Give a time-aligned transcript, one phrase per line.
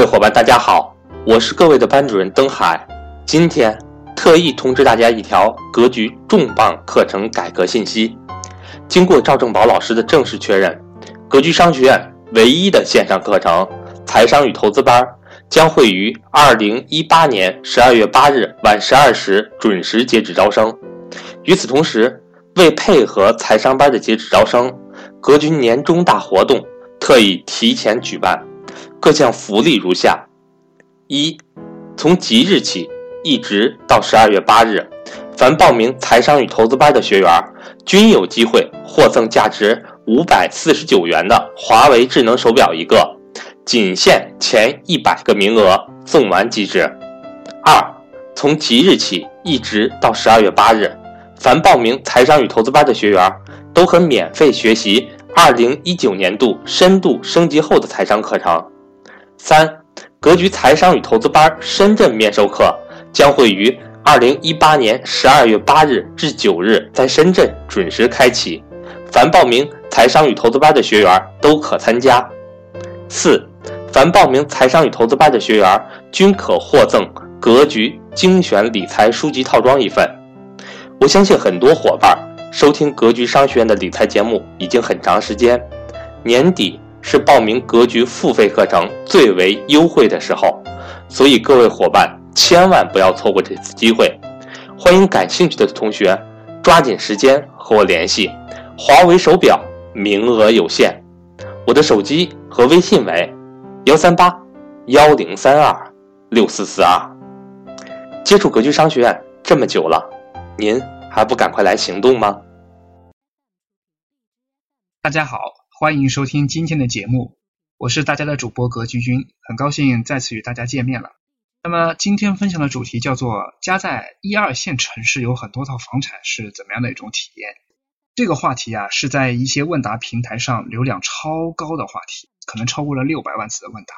[0.00, 2.88] 各位伙伴，大家好，我是各位的班主任登海。
[3.26, 3.78] 今天
[4.16, 8.16] 特意通知大家一条格局重磅课程改革信息。
[8.88, 10.80] 经过赵正宝老师的正式确认，
[11.28, 13.68] 格局商学院唯一的线上课程
[14.06, 15.06] 财商与投资班
[15.50, 20.74] 将会于二零一八年十二月八日晚十二时准时截止招生。
[21.44, 22.22] 与此同时，
[22.56, 24.72] 为配合财商班的截止招生，
[25.20, 26.58] 格局年终大活动
[26.98, 28.42] 特意提前举办。
[29.00, 30.26] 各项福利如下：
[31.06, 31.38] 一，
[31.96, 32.86] 从即日起
[33.24, 34.86] 一直到十二月八日，
[35.34, 37.42] 凡报名财商与投资班的学员
[37.86, 43.16] 均有机会获赠价值五百四十九元的华为智能手表一个，
[43.64, 46.82] 仅限前一百个名额赠完即止。
[47.64, 47.82] 二，
[48.36, 50.94] 从即日起一直到十二月八日，
[51.38, 53.32] 凡报名财商与投资班的学员
[53.72, 58.62] 都可免费学习二零一九年度深度升级后的财商课程。
[59.42, 59.66] 三，
[60.20, 62.72] 格局财商与投资班深圳面授课
[63.10, 63.74] 将会于
[64.04, 68.62] 二零一八年十二月八日至九日在深圳准时开启，
[69.10, 72.24] 凡报名财商与投资班的学员都可参加。
[73.08, 73.42] 四，
[73.90, 77.02] 凡报名财商与投资班的学员均可获赠
[77.40, 80.06] 格局精选理财书籍套装一份。
[81.00, 82.16] 我相信很多伙伴
[82.52, 85.58] 收听格局商学院的理财节目已经很长时间，
[86.22, 86.78] 年底。
[87.02, 90.62] 是报名格局付费课程最为优惠的时候，
[91.08, 94.18] 所以各位伙伴千万不要错过这次机会。
[94.78, 96.18] 欢迎感兴趣的同学
[96.62, 98.30] 抓紧时间和我联系。
[98.78, 99.60] 华为手表
[99.92, 101.02] 名额有限，
[101.66, 103.30] 我的手机和微信为
[103.84, 104.34] 幺三八
[104.86, 105.92] 幺零三二
[106.30, 106.98] 六四四二。
[108.24, 110.02] 接触格局商学院这么久了，
[110.56, 112.40] 您还不赶快来行动吗？
[115.02, 115.59] 大家好。
[115.80, 117.38] 欢迎收听今天的节目，
[117.78, 121.12] 我是大家的主播格局君，很高兴再次与大家见面了。
[121.62, 127.54] 那么今天分享的主题叫做家在一二线城市有很多套房产是怎么样的一种体验？
[128.14, 133.94] 这个话题啊是在一些问答平台上流量超高的话题，可能超过了六百万次的问答。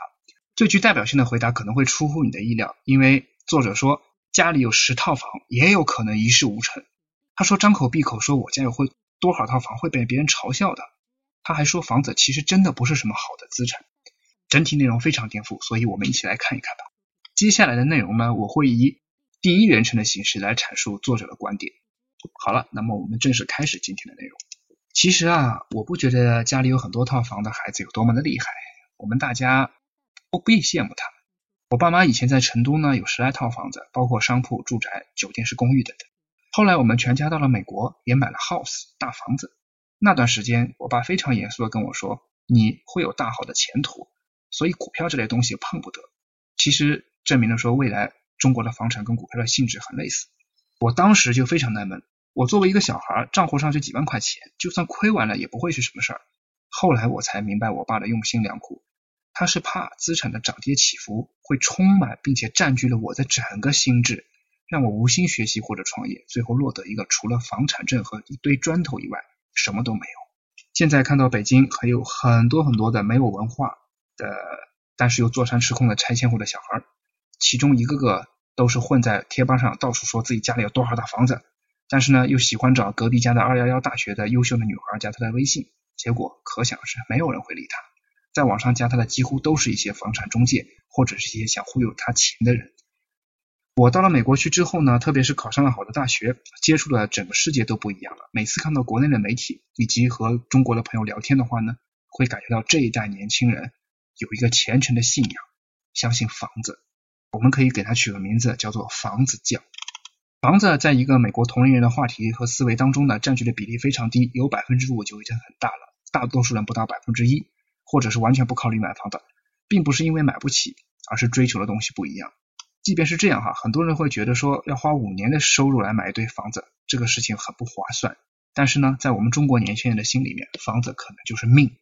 [0.54, 6.84] 最具代表性的回答可能会出乎你的意料，因为作者说家里有十套房，也有可能一事无成。
[7.34, 8.86] 他说张口闭口说我家有会
[9.18, 10.84] 多少套房会被别人嘲笑的。
[11.42, 13.84] 他还说，房子其实真的不是什么好的资产，
[14.48, 16.84] 整体内容非常颠覆，所以我们一起来看一看吧。
[17.34, 19.00] 接下来的内容呢，我会以
[19.40, 21.72] 第一人称的形式来阐述作者的观点。
[22.44, 24.38] 好了，那么我们正式开始今天的内容。
[24.92, 28.46] 其实啊，我不觉得家里有很多套房的孩子有多么的厉害，
[28.96, 29.72] 我们大家
[30.30, 31.14] 不必羡慕他们。
[31.70, 36.06] 我爸妈以前在成都呢，有十来套房子，包括商铺、住宅、酒店式公寓等等。
[36.52, 39.56] 后来我们全家到了美国，也买了 house 大房子。
[40.04, 44.08] 那段时间，我爸非常严肃的跟我说：“你会有大好的前途，
[44.50, 46.00] 所以股票这类东西碰不得。”
[46.58, 50.26] 其实证明了说，未来中国的房产跟股票的性质很类似。
[50.80, 52.02] 我当时就非常纳闷，
[52.32, 56.20] 我作为一个小孩，账户上就几万块钱，就算亏完了也不会是什么事儿。
[56.68, 58.82] 后来我才明白我爸的用心良苦，
[59.32, 64.26] 他是怕资产的涨跌起伏会充满并且占据了我的整个心智，
[64.66, 69.20] 让我无心学习或者创业，最后落得一个除了房产证和一堆砖头以外。
[69.54, 70.04] 什么都没有。
[70.74, 73.76] 现在看到北京还有很多很多的没有文化
[74.16, 74.34] 的，
[74.96, 76.82] 但是又坐山吃空的拆迁户的小孩，
[77.38, 78.26] 其中一个个
[78.56, 81.42] 都是混在贴吧上到处说自己家里有多少套房子，
[81.88, 87.78] 但是呢又喜欢找隔壁家的二幺幺大学的优秀的女孩加他的微信，结果可想而知，没有人会理他。
[88.32, 92.71] 在网上加他的几乎都是一些房产中介或者是一些想忽悠他钱的人。
[93.74, 98.28] 我到了美国去之后呢，特别是考上了好的大学，接触的整个世界都不一样了。
[98.30, 101.76] 每次看到国内的媒体以及和中国的朋友聊天的话呢，
[102.08, 103.72] 会感觉到这一代年轻人
[104.18, 105.42] 有一个虔诚的信仰，
[105.94, 106.80] 相信房子。
[107.30, 109.62] 我们可以给它取个名字，叫做房子教。
[110.42, 115.94] 房子在一个美国同龄人的话题和思维当中呢，占据的比例非常低，有百分之五就已经很大了。
[116.12, 117.48] 大多数人不到百分之一，
[117.84, 119.22] 或者是完全不考虑买房的，
[119.66, 120.76] 并不是因为买不起，
[121.10, 122.34] 而是追求的东西不一样。
[122.82, 128.16] 即便是这样哈，很多人会觉得说要花五年的收入来买一堆房子，这个事情很不划算。
[128.54, 131.76] 但是呢，在我们中国年轻人的心里面，房子可能就是命。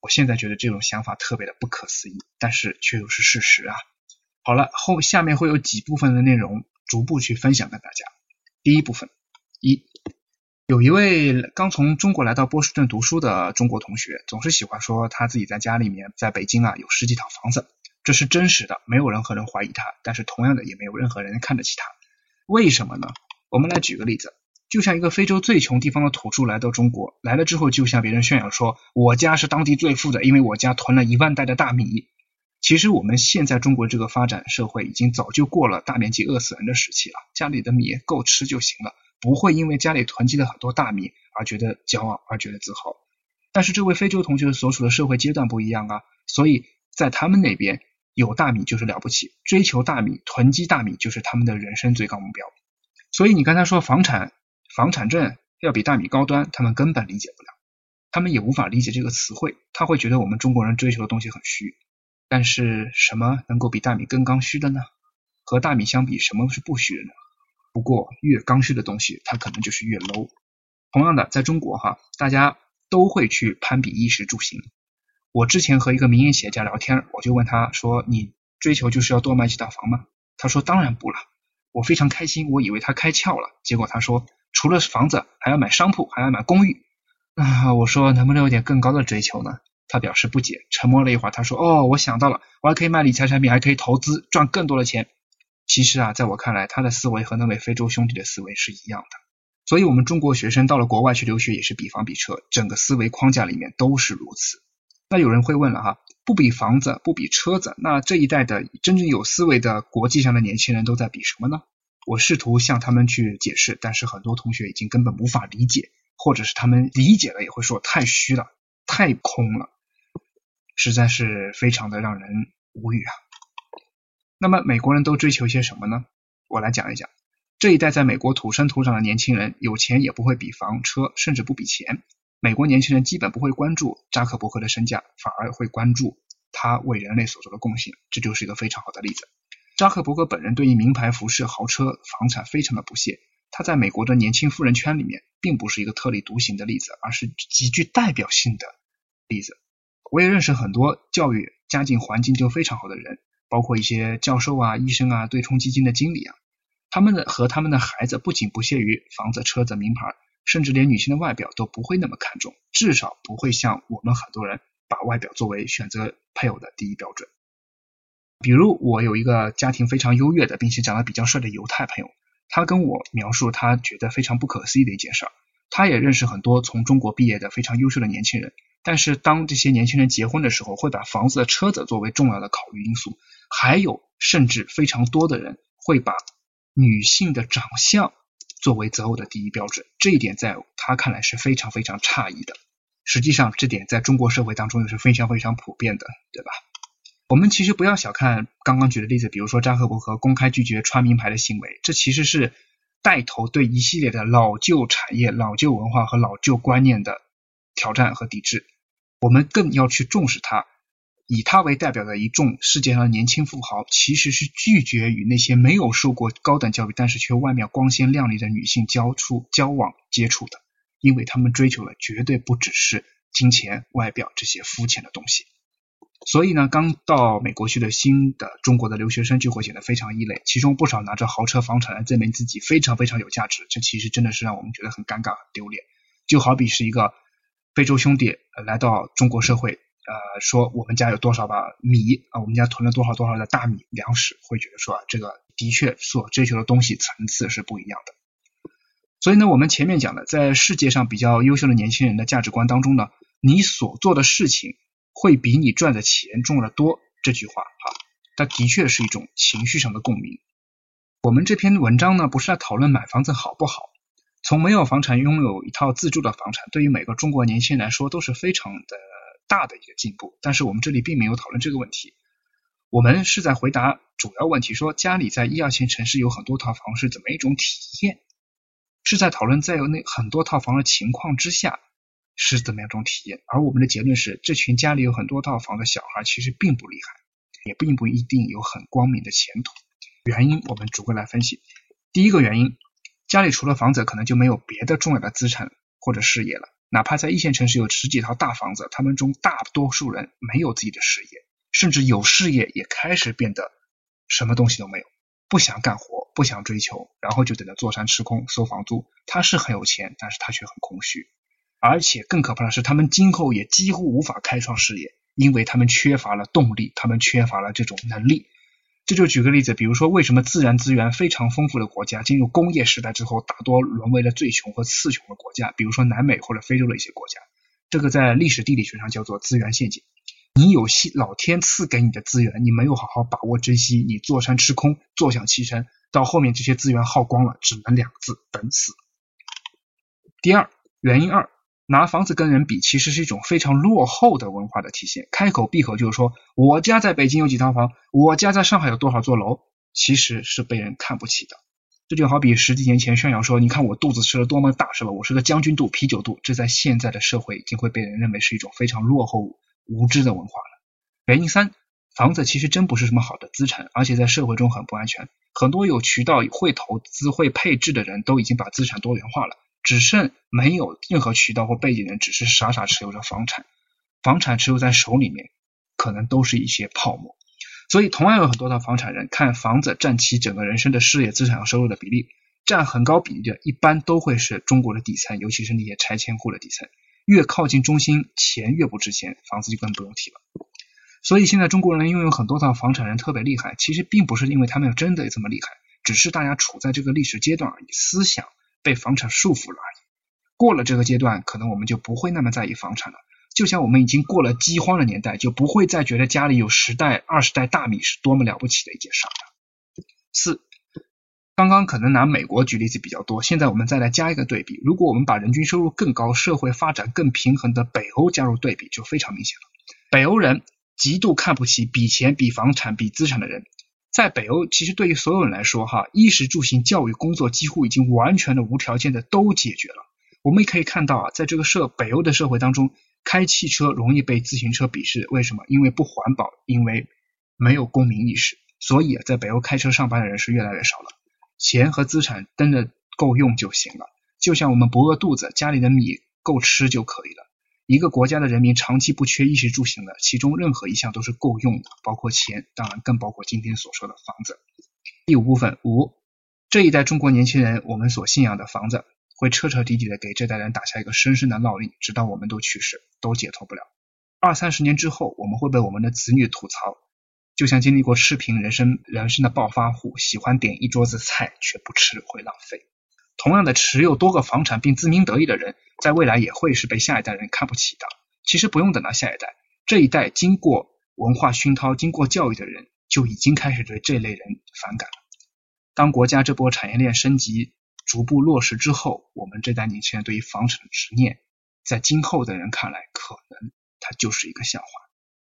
[0.00, 3.74] 我现在觉得这种想法特别的不可思议，但是却又是事实啊。
[4.42, 8.04] 好了，后下面会有几部分的内容逐步去分享给大家。
[8.62, 9.08] 第一部分，
[9.60, 9.84] 一，
[10.66, 17.68] 有一位刚从中国来到波士顿读书的中国同学，总是喜欢说他自己在家里面在北京啊有十几套房子。
[18.04, 21.86] 这是真实的，没有任何人怀疑他，但是同样的也没有任何人看得起他。
[22.46, 23.08] 为什么呢？
[23.48, 24.32] 我们来举个例子，
[24.68, 32.08] 就像一个非洲最穷地方的土著来到中国，来了之后就向别人炫耀说，我家是当地最富的，因为我家囤了一万袋的大米。
[32.60, 42.96] 其实我们现在中国这个发展社会已经早就过了大面积饿死人的时期了，家里的米够吃就行了，不会因为家里囤积了很多大米而觉得骄傲而觉得自豪。
[43.52, 46.64] 但是这位非洲同学所处的社会阶段不一样啊，所以
[46.96, 47.80] 在他们那边
[48.14, 52.46] 有大米就是了不起，追求大米、囤积大米就是他们的人生最高目标。
[53.10, 54.32] 所以你刚才说房产、
[54.76, 57.48] 房产证要比大米高端，他们根本理解不了，
[58.10, 61.74] 他们也无法理解这个词汇，他会觉得我们中国人追求的东西很虚。
[62.28, 64.80] 但是什么能够比大米更刚需的呢？
[65.44, 67.10] 和大米相比，什么是不虚的呢？
[67.72, 70.28] 不过越刚需的东西，它可能就是越 low。
[70.92, 74.60] 同样的，在中国哈，大家都会去攀比衣食住行。
[75.32, 80.04] 我之前和一个民营企业家聊天，我就问他说：“你追求就是要多买几套房吗？”
[80.36, 81.16] 他说：“当然不了。”
[81.72, 83.48] 我非常开心，我以为他开窍了。
[83.64, 86.84] 结果他说：“除了房子，还要买商铺，还要买公寓。”
[87.34, 89.60] 啊，我说能不能有点更高的追求呢？
[89.88, 95.08] 他表示不解，沉默了一会儿，他说：“哦，我想到了，我还可以卖理财产品，还可以投资，赚更多的钱。”
[95.66, 99.16] 其实啊，在我看来，他的思维和那位非洲兄弟的思维是一样的。
[99.64, 104.58] 所以，我们中国学生到了国外去留学也是比房比车，整个思维框架里面都是如此。
[105.12, 111.60] 那有人会问了哈，不比房子，不比车子，那这一代的真正有思维的国际上的年轻人都在比什么呢？
[112.06, 118.46] 我试图向他们去解释，但是很多同学已经根本无法理解，或者是他们理解了也会说太虚了，
[118.86, 119.68] 太空了。
[120.76, 122.30] 实在是非常的让人
[122.72, 123.12] 无语啊。
[124.38, 126.06] 那么美国人都追求些什么呢？
[126.48, 127.10] 我来讲一讲。
[127.58, 132.02] 这一代在美国土生土长的年轻人，有钱也不会比房车，甚至不比钱。
[132.44, 136.18] 美国年轻人基本不会关注扎克伯格的身价，反而会关注
[136.50, 137.94] 他为人类所做的贡献。
[138.10, 139.28] 这就是一个非常好的例子。
[139.76, 143.20] 扎克伯格本人对于名牌服饰、豪车、房产非常的不屑。
[143.52, 148.66] 他在美国的年轻富人圈里面，并不是一个特立独行的例子，而是极具代表性的
[149.28, 149.56] 例子。
[150.10, 156.34] 我也认识很多教育家境环境就非常好的人，包括一些教授啊、医生啊、对冲基金的经理啊，
[156.90, 160.12] 他们的和他们的孩子不仅不屑于房子、车子、名牌，
[160.44, 167.28] 甚至连女性的外表都不会那么看重，至少不会像我们很多人把外表作为选择配偶的第一标准。
[168.40, 172.10] 比如我有一个家庭非常优越的，并且长得比较帅的犹太朋友，
[172.48, 175.32] 他跟我描述他觉得非常不可思议的一件事儿，
[175.70, 178.52] 他也认识很多从中国毕业的非常优秀的年轻人。
[178.82, 183.16] 但是当这些年轻人结婚的时候，会把房子的、车子作为重要的考虑因素，
[183.48, 186.14] 还有甚至非常多的人会把
[186.74, 188.12] 女性的长相
[188.62, 189.84] 作为择偶的第一标准。
[189.98, 192.54] 这一点在他看来是非常非常诧异的。
[193.04, 196.52] 实际上，这点在中国社会当中也是非常非常普遍的，对吧？
[197.28, 202.52] 我们其实不要小看刚刚举的例子，比如说扎克伯格公开拒绝穿名牌的行为，这其实是
[203.02, 207.20] 带头对一系列的老旧产业、老旧文化和老旧观念的
[207.74, 208.66] 挑战和抵制。
[209.20, 210.66] 我们更要去重视它，
[211.26, 220.60] 以他为代表的一众世界上的年轻富豪，其实是拒绝与那些没有受过高等教育，但是却外面光鲜亮丽的女性交触、交往、接触的，
[221.00, 225.44] 因为他们追求的绝对不只是金钱、外表这些肤浅的东西。
[226.26, 235.82] 所以呢，刚到美国去的新的中国的留学生就会显得非常异类，其中不少拿着豪车、房产来证明自己非常非常有价值，这其实真的是让我们觉得很尴尬、很丢脸。
[236.26, 237.14] 就好比是一个。
[237.74, 238.36] 非洲兄弟
[238.66, 248.14] 来到中国社会，呃，说我们家有多少把米啊，我们家囤了多少多少的大米粮食，会觉得说啊，这个的确所追求的东西层次是不一样的。
[249.20, 254.76] 所以呢，我们前面讲的，在世界上比较优秀的年轻人的价值观当中呢，你所做的事情
[255.12, 256.98] 会比你赚的钱重要的多。
[257.22, 257.84] 这句话啊，
[258.36, 260.40] 它的确是一种情绪上的共鸣。
[261.22, 263.90] 我们这篇文章呢，不是在讨论买房子好不好。
[264.42, 268.96] 从没有房产拥有一套自住的房产，对于每个中国年轻人来说都是非常的
[269.46, 270.38] 大的一个进步。
[270.42, 272.14] 但是我们这里并没有讨论这个问题，
[272.90, 277.64] 我们是在回答主要问题：说家里在一二线城市有很多套房是怎么一种体
[278.06, 278.20] 验？
[279.04, 281.80] 是在讨论在有那很多套房的情况之下
[282.34, 283.40] 是怎么样一种体验？
[283.46, 287.14] 而我们的结论是，这群家里有很多套房的小孩其实并不厉害，
[287.64, 289.72] 也并不一定有很光明的前途。
[290.24, 291.60] 原因我们逐个来分析。
[292.12, 292.76] 第一个原因。
[293.28, 296.68] 家里除了房子，可能就没有别的重要的资产或者事业了。
[296.94, 301.28] 哪怕在一线城市有十几套大房子，他们中大多数人没有自己的事业，
[301.70, 303.72] 甚至有事业也开始变得
[304.28, 305.06] 什么东西都没有，
[305.48, 309.06] 不想干活，不想追求，然后就等着坐山吃空收房租。
[309.24, 311.28] 他是很有钱，但是他却很空虚。
[311.80, 318.48] 而且更可怕的是，他们今后也几乎无法开创事业，因为他们缺乏了动力，他们缺乏了这种能力。
[319.04, 327.40] 这就举个例子，比如说为什么自然资源非常丰富的国家进入工业时代之后，大多沦为了最穷和次穷的国家，比如说南美或者非洲的一些国家，
[327.90, 330.02] 这个在历史地理学上叫做资源陷阱。
[330.54, 338.92] 你有些老天赐给你的资源，你没有好好把握珍惜，你坐山吃空，坐享其成，到后面这些资源耗光了，只能两个字等死。
[340.42, 341.48] 第二，原因二，
[341.92, 345.28] 拿房子跟人比，其实是一种非常落后的文化的体现。
[345.30, 349.60] 开口闭口就是说，我家在北京有几套房，我家在上海有多少座楼，
[349.92, 351.58] 其实是被人看不起的。
[352.08, 355.10] 这就好比十几年前炫耀说，你看我肚子吃了多么大，是吧？
[355.10, 360.80] 我是个将军肚、啤酒肚，这在现在的社会已经会被人认为是一种非常落后、无知的文化了。
[361.26, 361.72] 原因三，
[362.16, 365.28] 房子其实真不是什么好的资产，而且在社会中很不安全。
[365.52, 369.58] 很多有渠道、会投资、会配置的人都已经把资产多元化了。
[369.82, 373.66] 只剩没有任何渠道或背景的人，只是傻傻持有着房产，
[374.22, 375.50] 房产持有在手里面，
[375.96, 377.36] 可能都是一些泡沫。
[377.88, 382.28] 所以，同样有很多的房产人看房子占其整个人生的事业资产和收入的比例，
[382.64, 386.88] 占很高比例的，一般都会是中国的底层，尤其是那些拆迁户的底层。
[387.26, 390.40] 越靠近中心，钱越不值钱，房子就更不用提了。
[391.22, 395.68] 所以，现在中国人拥有很多套房产人特别厉害，其实并不是因为他们真的这么厉害，
[396.02, 398.46] 只是大家处在这个历史阶段而已，思想。
[398.82, 400.02] 被房产束缚了而已。
[400.56, 403.18] 过了这个阶段，可能我们就不会那么在意房产了。
[403.54, 410.04] 就像我们已经过了饥荒的年代，就不会再觉得家里有十袋、二十袋大米是多么了不起的一件事了。
[410.32, 410.60] 四，
[411.54, 414.80] 刚刚可能拿美国举例子比较多，现在我们再来加一个对比。
[414.82, 419.62] 如果我们把人均收入更高、社会发展更平衡的北欧加入对比，就非常明显了。
[420.10, 420.62] 北欧人
[420.96, 423.64] 极度看不起比钱、比房产、比资产的人。
[424.12, 430.04] 在北欧，其实对于所有人来说，哈，衣食住行、教育、工作几乎已经完全的无条件的都解决了。
[430.42, 432.90] 我们也可以看到啊，在这个社北欧的社会当中，
[433.24, 435.64] 开汽车容易被自行车鄙视，为什么？
[435.66, 437.08] 因为不环保，因为
[437.56, 438.58] 没有公民意识。
[438.78, 441.06] 所以啊，在北欧开车上班的人是越来越少了。
[441.56, 444.06] 钱和资产真的够用就行了，
[444.40, 447.48] 就像我们不饿肚子，家里的米够吃就可以了。
[447.86, 454.60] 一个国家的人民长期不缺衣食住行的，其中任何一项都是够用的，包括钱，当然更包括今天所说的房子。
[455.26, 456.14] 第五部分五，
[456.70, 459.04] 这一代中国年轻人，我们所信仰的房子，
[459.36, 463.82] 会彻彻底底的给这代人打下一个深深的烙印，直到我们都去世，都解脱不了。
[464.40, 466.98] 二三十年之后，我们会被我们的子女吐槽，
[467.56, 472.86] 就像经历过赤贫人生人生的暴发户，喜欢点一桌子菜却不吃，会浪费。
[473.36, 478.06] 同样的，持有多个房产并自鸣得意的人，在未来也会是被下一代人看不起的。
[478.44, 484.38] 其实不用等到下一代，这一代经过文化熏陶、经过教育的人，就已经开始对这类人
[484.80, 485.14] 反感了。
[485.94, 487.74] 当国家这波产业链升级
[488.04, 491.40] 逐步落实之后，我们这代年轻人对于房产的执念，
[491.84, 493.70] 在今后的人看来，可能
[494.00, 494.86] 它就是一个笑话。